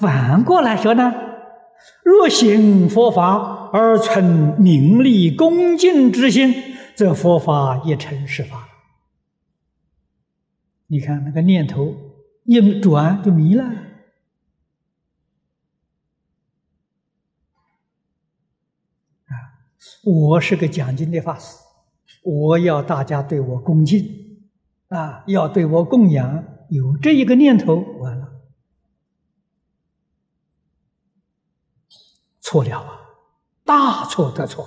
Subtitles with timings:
[0.00, 1.12] 反过来说呢，
[2.04, 6.54] 若行佛法而存名利恭敬之心，
[6.94, 8.68] 则佛法也成实法。
[10.86, 11.94] 你看那个念头
[12.44, 13.64] 一转就迷了。
[19.24, 19.34] 啊，
[20.04, 21.58] 我是个讲经的法师，
[22.22, 24.02] 我要大家对我恭敬，
[24.88, 28.37] 啊，要对我供养，有这一个念头，完了，
[32.48, 32.98] 错了啊，
[33.62, 34.66] 大错特错。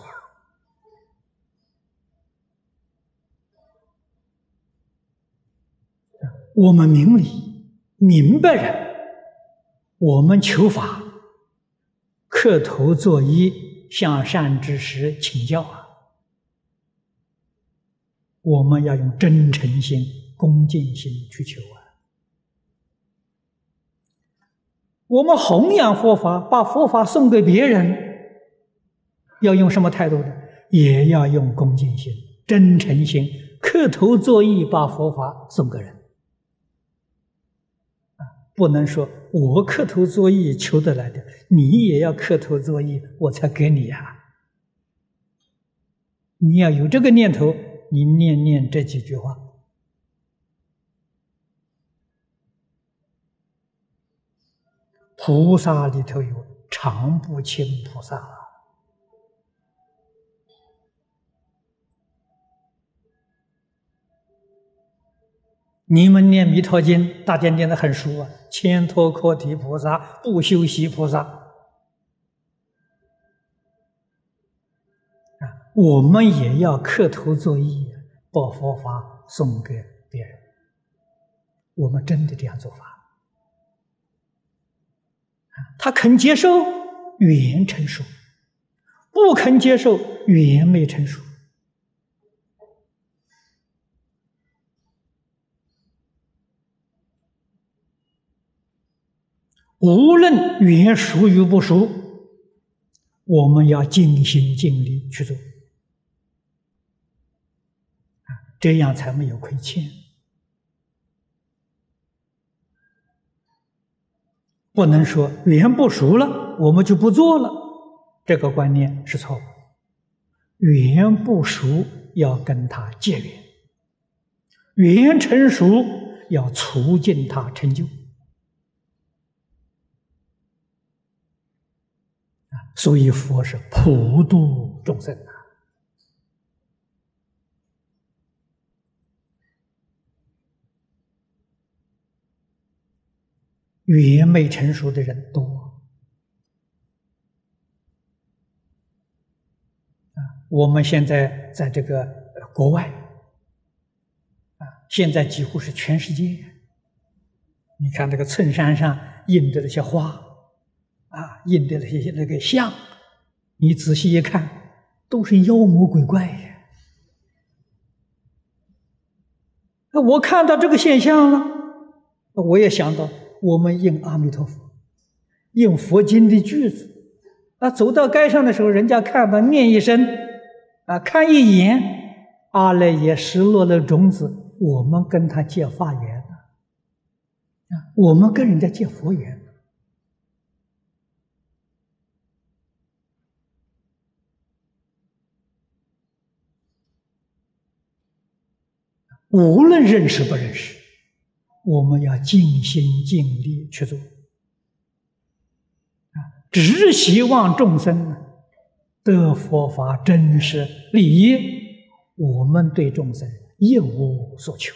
[6.54, 8.96] 我们明理明白人，
[9.98, 11.02] 我们求法，
[12.28, 13.52] 磕头作揖，
[13.90, 15.88] 向善知识请教啊！
[18.44, 20.06] 我们要用真诚心、
[20.38, 21.81] 恭敬心去求啊！
[25.12, 27.94] 我们弘扬佛法，把佛法送给别人，
[29.42, 30.26] 要用什么态度呢？
[30.70, 32.14] 也要用恭敬心、
[32.48, 33.28] 真诚心，
[33.62, 35.98] 磕头作揖，把佛法送给人。
[38.56, 44.18] 不能说我磕头作揖求得来的，你也要磕头作揖，我才给你呀。
[46.38, 47.54] 你要有这个念头，
[47.92, 49.38] 你念念这几句话。
[55.24, 58.38] 菩萨里头有常不轻菩萨啊。
[65.86, 68.30] 你们念《弥陀经》，大家念的很熟啊！
[68.50, 71.48] 千陀诃提菩萨、不修习菩萨啊，
[75.76, 77.94] 我们也要磕头作揖，
[78.32, 80.40] 把佛法送给别人。
[81.76, 82.91] 我们真的这样做法
[85.78, 86.48] 他肯接受，
[87.20, 88.04] 缘成熟；
[89.12, 91.22] 不肯接受，缘没成熟。
[99.80, 101.90] 无论缘熟与不熟，
[103.24, 105.36] 我们要尽心尽力去做，
[108.60, 110.01] 这样才没有亏欠。
[114.82, 117.52] 不能说缘不熟了，我们就不做了，
[118.26, 119.42] 这个观念是错误。
[120.58, 123.44] 缘不熟要跟他结缘，
[124.74, 125.86] 缘成熟
[126.32, 127.86] 要促进他成就。
[132.74, 135.16] 所以佛是普度众生
[143.86, 145.42] 越，没成熟的人多
[150.14, 150.22] 啊。
[150.50, 152.06] 我们现在在这个
[152.54, 152.88] 国外
[154.58, 156.46] 啊，现在几乎是全世界。
[157.78, 160.28] 你看这个衬衫上印的那些花。
[161.10, 162.72] 啊，印的那些那个像，
[163.58, 164.50] 你仔细一看，
[165.10, 166.64] 都是妖魔鬼怪呀。
[169.92, 171.46] 那我看到这个现象了，
[172.32, 173.10] 我也想到，
[173.42, 174.72] 我们印阿弥陀佛，
[175.54, 176.90] 印佛经的句子，
[177.58, 180.08] 啊，走到街上的时候，人家看到念一声，
[180.86, 181.82] 啊，看一眼，
[182.52, 189.40] 阿赖耶识落了种子，我们跟他结法缘，啊，我们跟人家结佛缘。
[199.30, 200.78] 无论认识不认识，
[201.64, 203.98] 我们要尽心尽力去做
[206.12, 206.18] 啊！
[206.52, 208.16] 只希望众生
[209.04, 211.38] 得佛法真实利益，
[212.16, 214.74] 我们对众生一无所求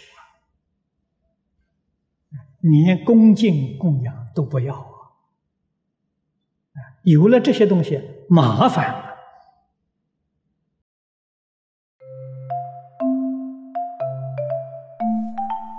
[2.31, 2.37] 啊！
[2.61, 4.95] 你连恭敬供养都不要啊！
[7.03, 9.04] 有了这些东西，麻烦。